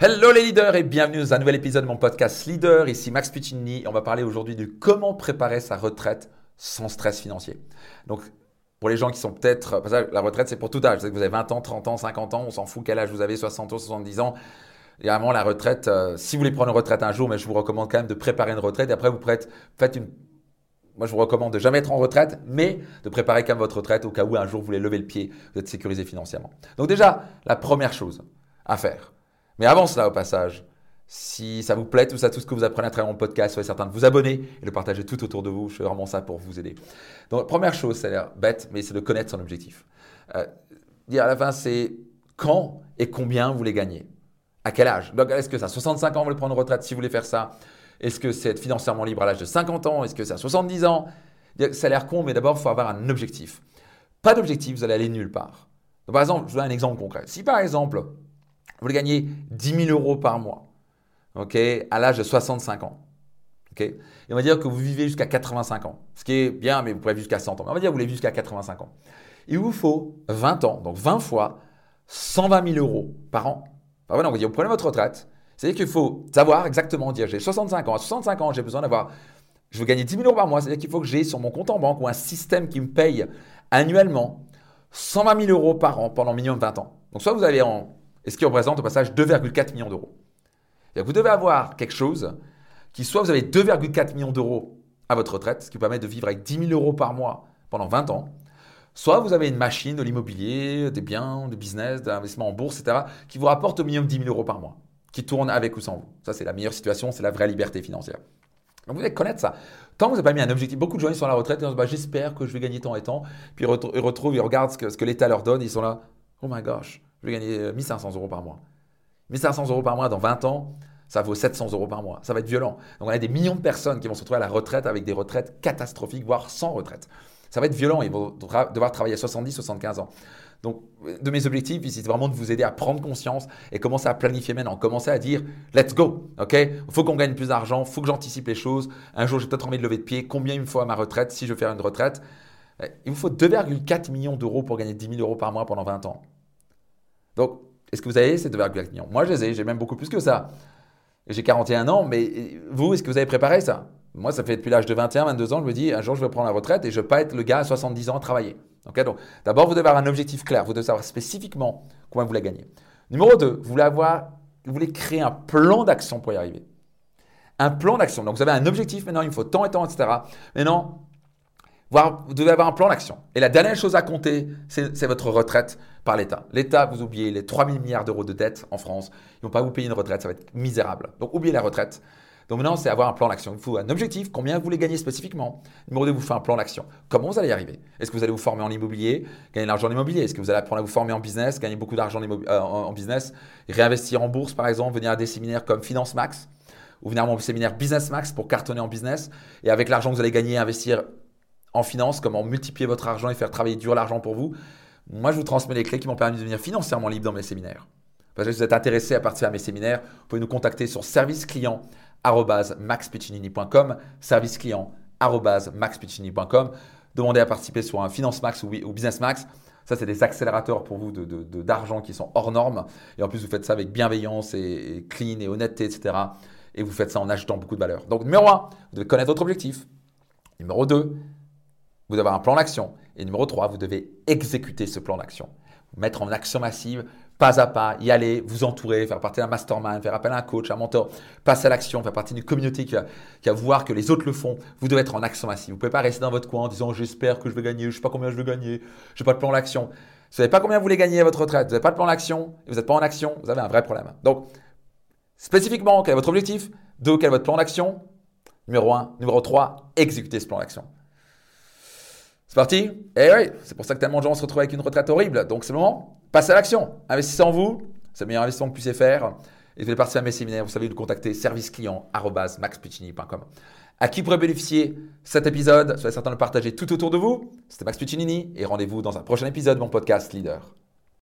Hello 0.00 0.30
les 0.30 0.44
leaders 0.44 0.76
et 0.76 0.84
bienvenue 0.84 1.18
dans 1.18 1.34
un 1.34 1.40
nouvel 1.40 1.56
épisode 1.56 1.82
de 1.82 1.88
mon 1.88 1.96
podcast 1.96 2.46
Leader. 2.46 2.88
Ici 2.88 3.10
Max 3.10 3.30
Puccini 3.30 3.82
on 3.84 3.90
va 3.90 4.00
parler 4.00 4.22
aujourd'hui 4.22 4.54
de 4.54 4.64
comment 4.64 5.12
préparer 5.12 5.58
sa 5.58 5.76
retraite 5.76 6.30
sans 6.56 6.88
stress 6.88 7.18
financier. 7.18 7.60
Donc 8.06 8.20
pour 8.78 8.90
les 8.90 8.96
gens 8.96 9.10
qui 9.10 9.18
sont 9.18 9.32
peut-être... 9.32 9.82
La 10.12 10.20
retraite 10.20 10.48
c'est 10.48 10.56
pour 10.56 10.70
tout 10.70 10.80
âge. 10.86 11.00
Vous 11.00 11.18
avez 11.18 11.26
20 11.26 11.50
ans, 11.50 11.60
30 11.60 11.88
ans, 11.88 11.96
50 11.96 12.34
ans, 12.34 12.44
on 12.46 12.50
s'en 12.52 12.64
fout 12.64 12.84
quel 12.86 13.00
âge 13.00 13.10
vous 13.10 13.22
avez, 13.22 13.36
60 13.36 13.72
ans, 13.72 13.78
70 13.78 14.20
ans. 14.20 14.34
Et 15.00 15.08
vraiment 15.08 15.32
la 15.32 15.42
retraite, 15.42 15.88
euh, 15.88 16.16
si 16.16 16.36
vous 16.36 16.42
voulez 16.42 16.52
prendre 16.52 16.70
une 16.70 16.76
retraite 16.76 17.02
un 17.02 17.10
jour, 17.10 17.28
mais 17.28 17.36
je 17.36 17.48
vous 17.48 17.54
recommande 17.54 17.90
quand 17.90 17.98
même 17.98 18.06
de 18.06 18.14
préparer 18.14 18.52
une 18.52 18.60
retraite 18.60 18.90
et 18.90 18.92
après 18.92 19.10
vous 19.10 19.18
faites 19.76 19.96
une 19.96 20.06
moi, 20.96 21.08
je 21.08 21.12
vous 21.12 21.18
recommande 21.18 21.52
de 21.52 21.58
jamais 21.58 21.78
être 21.78 21.90
en 21.90 21.96
retraite, 21.96 22.38
mais 22.46 22.78
de 23.02 23.08
préparer 23.08 23.42
quand 23.42 23.54
même 23.54 23.58
votre 23.58 23.78
retraite 23.78 24.04
au 24.04 24.10
cas 24.10 24.24
où 24.24 24.36
un 24.36 24.46
jour 24.46 24.60
vous 24.60 24.66
voulez 24.66 24.78
lever 24.78 24.98
le 24.98 25.06
pied, 25.06 25.32
vous 25.54 25.58
êtes 25.58 25.68
sécurisé 25.68 26.04
financièrement. 26.04 26.50
Donc 26.76 26.86
déjà, 26.86 27.24
la 27.46 27.56
première 27.56 27.92
chose 27.92 28.22
à 28.64 28.76
faire. 28.76 29.12
Mais 29.58 29.66
avant 29.66 29.86
cela, 29.86 30.08
au 30.08 30.10
passage, 30.10 30.64
si 31.06 31.62
ça 31.62 31.74
vous 31.74 31.86
plaît, 31.86 32.06
tout 32.06 32.18
ça, 32.18 32.28
tout 32.28 32.38
ce 32.38 32.46
que 32.46 32.54
vous 32.54 32.64
apprenez 32.64 32.88
à 32.88 32.90
travers 32.90 33.10
mon 33.10 33.16
podcast, 33.16 33.54
soyez 33.54 33.66
certain 33.66 33.86
de 33.86 33.92
vous 33.92 34.04
abonner 34.04 34.32
et 34.32 34.60
de 34.60 34.66
le 34.66 34.72
partager 34.72 35.04
tout 35.04 35.22
autour 35.24 35.42
de 35.42 35.48
vous. 35.48 35.68
Je 35.68 35.76
fais 35.76 35.84
vraiment 35.84 36.06
ça 36.06 36.20
pour 36.20 36.38
vous 36.38 36.60
aider. 36.60 36.74
Donc, 37.30 37.48
première 37.48 37.72
chose, 37.72 37.96
ça 37.96 38.08
a 38.08 38.10
l'air 38.10 38.30
bête, 38.36 38.68
mais 38.72 38.82
c'est 38.82 38.94
de 38.94 39.00
connaître 39.00 39.30
son 39.30 39.40
objectif. 39.40 39.86
Euh, 40.34 40.46
dire 41.08 41.24
à 41.24 41.26
la 41.26 41.36
fin, 41.36 41.50
c'est 41.50 41.92
quand 42.36 42.82
et 42.98 43.10
combien 43.10 43.50
vous 43.50 43.58
voulez 43.58 43.72
gagner? 43.72 44.06
À 44.64 44.70
quel 44.70 44.86
âge? 44.86 45.14
Donc, 45.14 45.30
est-ce 45.30 45.48
que 45.48 45.56
ça 45.56 45.68
65 45.68 46.14
ans, 46.14 46.20
vous 46.20 46.24
voulez 46.24 46.36
prendre 46.36 46.54
une 46.54 46.58
retraite 46.58 46.82
si 46.82 46.92
vous 46.92 46.98
voulez 46.98 47.08
faire 47.08 47.24
ça? 47.24 47.52
Est-ce 48.00 48.20
que 48.20 48.30
c'est 48.30 48.50
être 48.50 48.60
financièrement 48.60 49.04
libre 49.04 49.22
à 49.22 49.26
l'âge 49.26 49.38
de 49.38 49.46
50 49.46 49.86
ans? 49.86 50.04
Est-ce 50.04 50.14
que 50.14 50.24
c'est 50.24 50.34
à 50.34 50.36
70 50.36 50.84
ans? 50.84 51.06
Ça 51.72 51.86
a 51.86 51.90
l'air 51.90 52.06
con, 52.06 52.22
mais 52.22 52.34
d'abord, 52.34 52.56
il 52.58 52.62
faut 52.62 52.68
avoir 52.68 52.88
un 52.88 53.08
objectif. 53.08 53.62
Pas 54.20 54.34
d'objectif, 54.34 54.76
vous 54.76 54.84
allez 54.84 54.94
aller 54.94 55.08
nulle 55.08 55.30
part. 55.30 55.68
par 56.12 56.20
exemple, 56.20 56.48
je 56.48 56.52
vous 56.52 56.58
donne 56.58 56.68
un 56.68 56.74
exemple 56.74 56.98
concret. 56.98 57.22
Si 57.26 57.42
par 57.42 57.58
exemple, 57.58 58.04
vous 58.80 58.84
voulez 58.84 58.94
gagner 58.94 59.28
10 59.50 59.86
000 59.86 59.98
euros 59.98 60.16
par 60.16 60.38
mois, 60.38 60.66
ok, 61.34 61.56
à 61.90 61.98
l'âge 61.98 62.18
de 62.18 62.22
65 62.22 62.82
ans, 62.84 63.00
ok, 63.72 63.80
et 63.80 63.98
on 64.30 64.34
va 64.34 64.42
dire 64.42 64.58
que 64.58 64.68
vous 64.68 64.76
vivez 64.76 65.04
jusqu'à 65.04 65.26
85 65.26 65.86
ans, 65.86 65.98
ce 66.14 66.24
qui 66.24 66.32
est 66.32 66.50
bien, 66.50 66.82
mais 66.82 66.92
vous 66.92 67.00
pouvez 67.00 67.14
vivre 67.14 67.24
jusqu'à 67.24 67.38
100 67.38 67.60
ans. 67.60 67.64
On 67.66 67.74
va 67.74 67.80
dire 67.80 67.90
que 67.90 67.94
vous 67.94 67.98
vivre 67.98 68.10
jusqu'à 68.10 68.30
85 68.30 68.82
ans. 68.82 68.92
Il 69.46 69.58
vous 69.58 69.72
faut 69.72 70.16
20 70.28 70.64
ans, 70.64 70.80
donc 70.82 70.96
20 70.96 71.20
fois 71.20 71.58
120 72.06 72.74
000 72.74 72.86
euros 72.86 73.14
par 73.30 73.46
an. 73.46 73.64
Enfin, 74.08 74.14
voilà, 74.14 74.28
on 74.28 74.32
va 74.32 74.38
dire, 74.38 74.48
vous 74.48 74.54
prenez 74.54 74.68
votre 74.68 74.86
retraite, 74.86 75.28
c'est-à-dire 75.58 75.76
qu'il 75.76 75.88
faut 75.88 76.24
savoir 76.32 76.66
exactement 76.66 77.10
dire 77.12 77.26
j'ai 77.26 77.40
65 77.40 77.88
ans, 77.88 77.94
à 77.94 77.98
65 77.98 78.40
ans, 78.40 78.52
j'ai 78.52 78.62
besoin 78.62 78.80
d'avoir, 78.80 79.10
je 79.70 79.80
veux 79.80 79.84
gagner 79.84 80.04
10 80.04 80.14
000 80.14 80.24
euros 80.24 80.36
par 80.36 80.46
mois. 80.46 80.60
C'est-à-dire 80.60 80.80
qu'il 80.80 80.90
faut 80.90 81.00
que 81.00 81.06
j'ai 81.06 81.24
sur 81.24 81.40
mon 81.40 81.50
compte 81.50 81.70
en 81.70 81.80
banque 81.80 82.00
ou 82.00 82.06
un 82.06 82.12
système 82.12 82.68
qui 82.68 82.80
me 82.80 82.86
paye 82.86 83.26
annuellement 83.70 84.44
120 84.92 85.46
000 85.46 85.58
euros 85.58 85.74
par 85.74 85.98
an 85.98 86.10
pendant 86.10 86.32
minimum 86.32 86.60
20 86.60 86.78
ans. 86.78 87.00
Donc 87.12 87.22
soit 87.22 87.32
vous 87.32 87.42
allez 87.42 87.60
en, 87.60 87.97
et 88.28 88.30
ce 88.30 88.36
qui 88.36 88.44
représente 88.44 88.78
au 88.78 88.82
passage 88.82 89.14
2,4 89.14 89.72
millions 89.72 89.88
d'euros. 89.88 90.14
Vous 90.96 91.14
devez 91.14 91.30
avoir 91.30 91.76
quelque 91.76 91.94
chose 91.94 92.36
qui 92.92 93.06
soit 93.06 93.22
vous 93.22 93.30
avez 93.30 93.40
2,4 93.40 94.14
millions 94.14 94.32
d'euros 94.32 94.82
à 95.08 95.14
votre 95.14 95.32
retraite, 95.32 95.62
ce 95.62 95.70
qui 95.70 95.78
vous 95.78 95.80
permet 95.80 95.98
de 95.98 96.06
vivre 96.06 96.26
avec 96.26 96.42
10 96.42 96.68
000 96.68 96.72
euros 96.72 96.92
par 96.92 97.14
mois 97.14 97.46
pendant 97.70 97.88
20 97.88 98.10
ans, 98.10 98.28
soit 98.92 99.20
vous 99.20 99.32
avez 99.32 99.48
une 99.48 99.56
machine 99.56 99.96
de 99.96 100.02
l'immobilier, 100.02 100.90
des 100.90 101.00
biens, 101.00 101.48
de 101.48 101.56
business, 101.56 102.02
d'investissement 102.02 102.48
en 102.48 102.52
bourse, 102.52 102.80
etc., 102.80 102.98
qui 103.28 103.38
vous 103.38 103.46
rapporte 103.46 103.80
au 103.80 103.84
minimum 103.84 104.06
10 104.06 104.18
000 104.18 104.28
euros 104.28 104.44
par 104.44 104.60
mois 104.60 104.76
qui 105.10 105.24
tourne 105.24 105.48
avec 105.48 105.74
ou 105.74 105.80
sans 105.80 105.96
vous. 105.96 106.08
Ça, 106.22 106.34
c'est 106.34 106.44
la 106.44 106.52
meilleure 106.52 106.74
situation, 106.74 107.12
c'est 107.12 107.22
la 107.22 107.30
vraie 107.30 107.48
liberté 107.48 107.80
financière. 107.80 108.18
Donc 108.86 108.96
vous 108.96 109.02
devez 109.02 109.14
connaître 109.14 109.40
ça. 109.40 109.54
Tant 109.96 110.06
que 110.06 110.10
vous 110.10 110.16
n'avez 110.16 110.24
pas 110.24 110.34
mis 110.34 110.42
un 110.42 110.50
objectif, 110.50 110.78
beaucoup 110.78 110.98
de 110.98 111.00
gens 111.00 111.08
ils 111.08 111.14
sont 111.14 111.24
à 111.24 111.28
la 111.28 111.34
retraite 111.34 111.62
et 111.62 111.64
ils 111.64 111.68
disent 111.68 111.76
bah, 111.76 111.86
j'espère 111.86 112.34
que 112.34 112.46
je 112.46 112.52
vais 112.52 112.60
gagner 112.60 112.80
tant 112.80 112.94
et 112.94 113.02
tant. 113.02 113.22
Puis 113.56 113.64
ils, 113.64 114.00
retrouvent, 114.00 114.34
ils 114.34 114.40
regardent 114.40 114.70
ce 114.70 114.78
que, 114.78 114.90
ce 114.90 114.98
que 114.98 115.04
l'État 115.06 115.28
leur 115.28 115.42
donne, 115.42 115.62
ils 115.62 115.70
sont 115.70 115.80
là, 115.80 116.02
oh 116.42 116.48
my 116.48 116.62
gosh, 116.62 117.02
je 117.22 117.26
vais 117.26 117.32
gagner 117.32 117.72
1500 117.72 118.08
euh, 118.08 118.14
euros 118.14 118.28
par 118.28 118.42
mois. 118.42 118.60
1500 119.30 119.68
euros 119.68 119.82
par 119.82 119.96
mois 119.96 120.08
dans 120.08 120.18
20 120.18 120.44
ans, 120.44 120.78
ça 121.08 121.22
vaut 121.22 121.34
700 121.34 121.72
euros 121.72 121.86
par 121.86 122.02
mois. 122.02 122.20
Ça 122.22 122.32
va 122.32 122.40
être 122.40 122.46
violent. 122.46 122.76
Donc 123.00 123.08
on 123.08 123.12
a 123.12 123.18
des 123.18 123.28
millions 123.28 123.54
de 123.54 123.60
personnes 123.60 124.00
qui 124.00 124.08
vont 124.08 124.14
se 124.14 124.20
retrouver 124.20 124.36
à 124.36 124.40
la 124.40 124.48
retraite 124.48 124.86
avec 124.86 125.04
des 125.04 125.12
retraites 125.12 125.60
catastrophiques, 125.60 126.24
voire 126.24 126.50
sans 126.50 126.72
retraite. 126.72 127.08
Ça 127.50 127.60
va 127.60 127.66
être 127.66 127.74
violent, 127.74 128.02
ils 128.02 128.10
vont 128.10 128.30
devoir 128.30 128.92
travailler 128.92 129.14
à 129.14 129.16
70, 129.16 129.52
75 129.52 129.98
ans. 130.00 130.08
Donc, 130.62 130.82
de 131.22 131.30
mes 131.30 131.46
objectifs 131.46 131.80
c'est 131.88 132.04
vraiment 132.04 132.28
de 132.28 132.34
vous 132.34 132.50
aider 132.50 132.64
à 132.64 132.72
prendre 132.72 133.00
conscience 133.00 133.46
et 133.70 133.78
commencer 133.78 134.08
à 134.08 134.14
planifier 134.14 134.54
maintenant. 134.54 134.76
Commencer 134.76 135.10
à 135.10 135.18
dire, 135.18 135.42
let's 135.72 135.94
go, 135.94 136.30
ok? 136.38 136.52
Il 136.52 136.82
faut 136.90 137.04
qu'on 137.04 137.16
gagne 137.16 137.34
plus 137.34 137.48
d'argent, 137.48 137.84
il 137.86 137.90
faut 137.90 138.00
que 138.00 138.08
j'anticipe 138.08 138.48
les 138.48 138.56
choses. 138.56 138.88
Un 139.14 139.26
jour, 139.26 139.38
j'ai 139.38 139.46
peut-être 139.46 139.68
envie 139.68 139.78
de 139.78 139.82
lever 139.84 139.98
de 139.98 140.02
pied. 140.02 140.26
Combien 140.26 140.54
il 140.54 140.60
me 140.60 140.66
faut 140.66 140.80
à 140.80 140.84
ma 140.84 140.96
retraite 140.96 141.30
si 141.30 141.46
je 141.46 141.52
veux 141.52 141.58
faire 141.58 141.72
une 141.72 141.80
retraite? 141.80 142.20
Eh, 142.82 142.86
Il 143.06 143.12
vous 143.12 143.18
faut 143.18 143.30
2,4 143.30 144.10
millions 144.10 144.36
d'euros 144.36 144.62
pour 144.62 144.76
gagner 144.76 144.94
10 144.94 145.08
000 145.10 145.20
euros 145.20 145.36
par 145.36 145.52
mois 145.52 145.64
pendant 145.64 145.84
20 145.84 146.06
ans. 146.06 146.22
Donc, 147.38 147.60
est-ce 147.90 148.02
que 148.02 148.08
vous 148.08 148.18
avez 148.18 148.36
ces 148.36 148.50
2,4 148.50 148.90
millions 148.90 149.08
Moi, 149.10 149.24
je 149.24 149.30
les 149.30 149.44
ai, 149.44 149.54
j'ai 149.54 149.64
même 149.64 149.78
beaucoup 149.78 149.96
plus 149.96 150.10
que 150.10 150.20
ça. 150.20 150.48
J'ai 151.26 151.42
41 151.42 151.88
ans, 151.88 152.04
mais 152.04 152.60
vous, 152.70 152.92
est-ce 152.92 153.02
que 153.02 153.10
vous 153.10 153.16
avez 153.16 153.26
préparé 153.26 153.60
ça? 153.60 153.86
Moi, 154.14 154.32
ça 154.32 154.42
fait 154.42 154.56
depuis 154.56 154.70
l'âge 154.70 154.86
de 154.86 154.94
21, 154.94 155.26
22 155.26 155.52
ans, 155.52 155.60
je 155.60 155.64
me 155.64 155.72
dis, 155.72 155.92
un 155.92 156.02
jour, 156.02 156.16
je 156.16 156.20
vais 156.20 156.28
prendre 156.28 156.46
la 156.46 156.52
retraite 156.52 156.84
et 156.84 156.90
je 156.90 156.98
ne 156.98 157.02
veux 157.02 157.08
pas 157.08 157.20
être 157.20 157.34
le 157.34 157.42
gars 157.42 157.58
à 157.58 157.64
70 157.64 158.10
ans 158.10 158.16
à 158.16 158.20
travailler 158.20 158.56
donc, 158.84 159.18
d'abord, 159.44 159.66
vous 159.66 159.74
devez 159.74 159.86
avoir 159.88 160.02
un 160.02 160.06
objectif 160.06 160.44
clair. 160.44 160.64
Vous 160.64 160.72
devez 160.72 160.86
savoir 160.86 161.04
spécifiquement 161.04 161.86
combien 162.10 162.24
vous 162.24 162.28
voulez 162.28 162.42
gagner. 162.42 162.66
Numéro 163.10 163.36
2, 163.36 163.60
vous 163.62 163.68
voulez, 163.68 163.82
avoir, 163.82 164.30
vous 164.64 164.72
voulez 164.72 164.90
créer 164.92 165.20
un 165.20 165.30
plan 165.30 165.84
d'action 165.84 166.20
pour 166.20 166.32
y 166.32 166.36
arriver. 166.36 166.66
Un 167.58 167.70
plan 167.70 167.98
d'action. 167.98 168.24
Donc, 168.24 168.36
vous 168.36 168.42
avez 168.42 168.52
un 168.52 168.66
objectif, 168.66 169.04
maintenant, 169.04 169.22
il 169.22 169.28
me 169.28 169.32
faut 169.32 169.44
tant 169.44 169.64
et 169.64 169.70
tant, 169.70 169.84
etc. 169.84 170.08
Maintenant, 170.54 171.07
vous 171.90 172.34
devez 172.34 172.50
avoir 172.50 172.68
un 172.68 172.72
plan 172.72 172.88
d'action. 172.88 173.18
Et 173.34 173.40
la 173.40 173.48
dernière 173.48 173.76
chose 173.76 173.94
à 173.94 174.02
compter, 174.02 174.48
c'est 174.68 175.06
votre 175.06 175.30
retraite 175.30 175.78
par 176.04 176.16
l'État. 176.16 176.46
L'État, 176.52 176.86
vous 176.86 177.02
oubliez 177.02 177.30
les 177.30 177.46
3 177.46 177.66
000 177.66 177.80
milliards 177.80 178.04
d'euros 178.04 178.24
de 178.24 178.32
dettes 178.32 178.66
en 178.70 178.78
France. 178.78 179.10
Ils 179.10 179.46
ne 179.46 179.48
vont 179.48 179.52
pas 179.52 179.62
vous 179.62 179.70
payer 179.70 179.86
une 179.86 179.94
retraite, 179.94 180.22
ça 180.22 180.28
va 180.28 180.32
être 180.32 180.54
misérable. 180.54 181.10
Donc, 181.20 181.34
oubliez 181.34 181.52
la 181.52 181.62
retraite. 181.62 182.02
Donc 182.48 182.58
maintenant, 182.58 182.76
c'est 182.76 182.88
avoir 182.88 183.08
un 183.08 183.12
plan 183.12 183.28
d'action. 183.28 183.52
Il 183.54 183.60
faut 183.60 183.76
un 183.76 183.88
objectif, 183.90 184.32
combien 184.32 184.56
vous 184.56 184.64
voulez 184.64 184.78
gagner 184.78 184.96
spécifiquement? 184.96 185.62
Numéro 185.88 186.06
2, 186.06 186.12
vous 186.12 186.20
faites 186.20 186.32
un 186.32 186.40
plan 186.40 186.56
d'action. 186.56 186.86
Comment 187.10 187.28
vous 187.28 187.38
allez 187.38 187.48
y 187.48 187.52
arriver? 187.52 187.78
Est-ce 188.00 188.10
que 188.10 188.16
vous 188.16 188.22
allez 188.22 188.32
vous 188.32 188.38
former 188.38 188.62
en 188.62 188.70
immobilier, 188.70 189.26
gagner 189.52 189.66
de 189.66 189.68
l'argent 189.68 189.88
en 189.88 189.90
immobilier 189.90 190.22
Est-ce 190.22 190.32
que 190.32 190.40
vous 190.40 190.48
allez 190.48 190.58
apprendre 190.58 190.78
à 190.78 190.82
vous 190.82 190.90
former 190.90 191.12
en 191.12 191.20
business, 191.20 191.60
gagner 191.60 191.76
beaucoup 191.76 191.94
d'argent 191.94 192.22
en, 192.22 192.30
euh, 192.30 192.60
en, 192.60 192.92
business, 192.92 193.34
réinvestir 193.68 194.22
en 194.22 194.28
bourse 194.28 194.54
par 194.54 194.66
exemple, 194.66 194.94
venir 194.94 195.10
à 195.10 195.16
des 195.16 195.26
séminaires 195.26 195.66
comme 195.66 195.82
Finance 195.82 196.14
Max 196.14 196.48
ou 197.02 197.10
venir 197.10 197.24
à 197.24 197.26
mon 197.26 197.38
séminaire 197.38 197.76
Business 197.76 198.10
Max 198.10 198.32
pour 198.32 198.48
cartonner 198.48 198.80
en 198.80 198.88
business 198.88 199.28
et 199.62 199.70
avec 199.70 199.90
l'argent 199.90 200.08
que 200.08 200.14
vous 200.14 200.20
allez 200.20 200.30
gagner, 200.30 200.56
investir 200.56 201.04
en 201.74 201.82
finance, 201.82 202.20
comment 202.20 202.44
multiplier 202.44 202.86
votre 202.86 203.08
argent 203.08 203.28
et 203.28 203.34
faire 203.34 203.50
travailler 203.50 203.76
dur 203.76 203.94
l'argent 203.94 204.20
pour 204.20 204.34
vous. 204.34 204.54
Moi, 205.10 205.32
je 205.32 205.36
vous 205.36 205.42
transmets 205.42 205.74
les 205.74 205.82
clés 205.82 205.98
qui 205.98 206.08
m'ont 206.08 206.16
permis 206.16 206.36
de 206.36 206.40
devenir 206.40 206.60
financièrement 206.60 207.08
libre 207.08 207.24
dans 207.24 207.32
mes 207.32 207.42
séminaires. 207.42 207.86
Si 208.36 208.44
vous 208.44 208.62
êtes 208.62 208.72
intéressé 208.72 209.14
à 209.14 209.20
partir 209.20 209.48
à 209.48 209.50
mes 209.50 209.58
séminaires, 209.58 210.00
vous 210.00 210.26
pouvez 210.28 210.40
nous 210.40 210.46
contacter 210.46 210.86
sur 210.86 211.02
service 211.02 211.44
client 211.44 211.82
maxpiccinini.com, 212.24 213.96
service 214.20 214.58
client 214.58 214.92
maxpiccinini.com. 215.20 216.70
Demandez 217.14 217.40
à 217.40 217.46
participer 217.46 217.82
sur 217.82 218.00
un 218.00 218.08
Finance 218.08 218.42
Max 218.42 218.62
ou, 218.62 218.68
Business 218.68 219.20
Max. 219.20 219.46
Ça, 219.84 219.96
c'est 219.96 220.06
des 220.06 220.22
accélérateurs 220.22 220.84
pour 220.84 220.98
vous 220.98 221.10
d'argent 221.10 221.96
de, 221.96 222.00
de, 222.00 222.06
qui 222.06 222.14
sont 222.14 222.30
hors 222.34 222.52
normes. 222.52 222.84
Et 223.16 223.22
en 223.22 223.28
plus, 223.28 223.42
vous 223.42 223.50
faites 223.50 223.64
ça 223.64 223.72
avec 223.72 223.90
bienveillance 223.90 224.54
et, 224.54 225.06
clean 225.08 225.40
et 225.40 225.48
honnêteté, 225.48 225.84
etc. 225.86 226.14
Et 226.74 226.82
vous 226.82 226.92
faites 226.92 227.10
ça 227.10 227.20
en 227.20 227.28
achetant 227.28 227.56
beaucoup 227.56 227.74
de 227.74 227.80
valeur. 227.80 228.04
Donc, 228.06 228.24
numéro 228.24 228.46
1, 228.46 228.68
vous 228.70 228.96
devez 228.96 229.06
connaître 229.06 229.28
votre 229.28 229.42
objectif. 229.42 229.86
Numéro 230.60 230.86
2, 230.86 231.16
vous 232.08 232.16
devez 232.16 232.20
avoir 232.20 232.34
un 232.34 232.40
plan 232.40 232.56
d'action. 232.56 232.94
Et 233.16 233.24
numéro 233.24 233.46
3, 233.46 233.68
vous 233.68 233.78
devez 233.78 234.10
exécuter 234.26 234.86
ce 234.86 234.98
plan 234.98 235.16
d'action. 235.16 235.48
Mettre 235.96 236.22
en 236.22 236.28
action 236.28 236.60
massive 236.60 237.04
pas 237.38 237.60
à 237.60 237.68
pas, 237.68 237.96
y 238.00 238.10
aller, 238.10 238.42
vous 238.44 238.64
entourer, 238.64 239.06
faire 239.06 239.20
partie 239.20 239.40
d'un 239.40 239.46
mastermind, 239.46 240.02
faire 240.02 240.12
appel 240.12 240.32
à 240.32 240.38
un 240.38 240.42
coach, 240.42 240.70
un 240.72 240.76
mentor, 240.76 241.08
passer 241.44 241.66
à 241.66 241.68
l'action, 241.70 242.02
faire 242.02 242.12
partie 242.12 242.34
d'une 242.34 242.44
communauté 242.44 242.84
qui 242.84 242.96
va, 242.96 243.52
voir 243.52 243.84
que 243.84 243.92
les 243.92 244.10
autres 244.10 244.26
le 244.26 244.32
font. 244.32 244.58
Vous 244.80 244.88
devez 244.88 245.02
être 245.02 245.14
en 245.14 245.22
action 245.22 245.46
massive. 245.46 245.68
Vous 245.68 245.76
ne 245.76 245.80
pouvez 245.80 245.90
pas 245.90 246.00
rester 246.00 246.20
dans 246.20 246.32
votre 246.32 246.48
coin 246.48 246.64
en 246.64 246.68
disant 246.68 246.92
j'espère 246.92 247.38
que 247.38 247.48
je 247.48 247.54
vais 247.54 247.62
gagner, 247.62 247.84
je 247.84 247.88
ne 247.88 247.92
sais 247.92 248.00
pas 248.00 248.10
combien 248.10 248.30
je 248.30 248.36
vais 248.36 248.44
gagner, 248.44 248.82
je 249.14 249.22
n'ai 249.22 249.24
pas 249.24 249.34
de 249.34 249.38
plan 249.38 249.52
d'action. 249.52 249.84
Vous 249.84 249.88
ne 250.32 250.34
savez 250.34 250.48
pas 250.48 250.58
combien 250.58 250.78
vous 250.78 250.82
voulez 250.82 250.96
gagner 250.96 251.20
à 251.20 251.24
votre 251.24 251.40
retraite, 251.40 251.68
vous 251.68 251.72
n'avez 251.72 251.82
pas 251.82 251.92
de 251.92 251.96
plan 251.96 252.06
d'action, 252.06 252.54
vous 252.66 252.74
n'êtes 252.74 252.86
pas 252.86 252.94
en 252.94 252.98
action, 252.98 253.36
vous 253.42 253.50
avez 253.50 253.60
un 253.60 253.68
vrai 253.68 253.82
problème. 253.82 254.12
Donc, 254.24 254.48
spécifiquement, 255.36 256.02
quel 256.02 256.12
est 256.12 256.16
votre 256.16 256.28
objectif? 256.28 256.70
Deux, 256.98 257.16
quel 257.18 257.28
est 257.28 257.30
votre 257.30 257.44
plan 257.44 257.56
d'action? 257.56 258.02
Numéro 258.66 258.92
1. 258.92 259.14
Numéro 259.20 259.40
3, 259.40 259.92
exécutez 259.96 260.40
ce 260.40 260.46
plan 260.46 260.58
d'action. 260.58 260.84
C'est 262.48 262.54
parti 262.54 262.90
eh 263.14 263.30
oui, 263.34 263.50
c'est 263.62 263.76
pour 263.76 263.84
ça 263.84 263.94
que 263.94 264.00
tellement 264.00 264.18
de 264.18 264.24
gens 264.24 264.34
se 264.34 264.40
retrouvent 264.40 264.60
avec 264.60 264.72
une 264.72 264.80
retraite 264.80 265.10
horrible. 265.10 265.46
Donc 265.46 265.64
c'est 265.64 265.72
le 265.72 265.78
moment, 265.78 266.18
passez 266.32 266.50
à 266.50 266.54
l'action. 266.54 266.94
Investissez 267.08 267.42
en 267.42 267.50
vous, 267.50 267.82
c'est 268.14 268.24
le 268.24 268.28
meilleur 268.28 268.42
investissement 268.42 268.66
que 268.66 268.70
vous 268.70 268.74
puissiez 268.74 268.94
faire. 268.94 269.34
Et 269.76 269.84
vous 269.84 269.94
partir 269.94 270.20
à 270.20 270.22
mes 270.22 270.32
séminaires, 270.32 270.64
vous 270.64 270.70
savez 270.70 270.88
nous 270.88 270.94
contacter, 270.94 271.34
service 271.34 271.70
client 271.70 272.08
À 274.00 274.08
qui 274.08 274.22
pourrait 274.22 274.38
bénéficier 274.38 274.96
cet 275.24 275.46
épisode? 275.46 275.98
Soyez 275.98 276.12
certain 276.12 276.30
de 276.30 276.34
le 276.34 276.38
partager 276.38 276.74
tout 276.74 276.90
autour 276.92 277.10
de 277.10 277.18
vous. 277.18 277.52
C'était 277.68 277.84
Max 277.84 277.98
Piccinini 277.98 278.52
et 278.56 278.64
rendez-vous 278.64 279.02
dans 279.02 279.18
un 279.18 279.22
prochain 279.22 279.46
épisode 279.46 279.76
de 279.76 279.82
mon 279.82 279.88
podcast 279.88 280.32
Leader. 280.32 280.74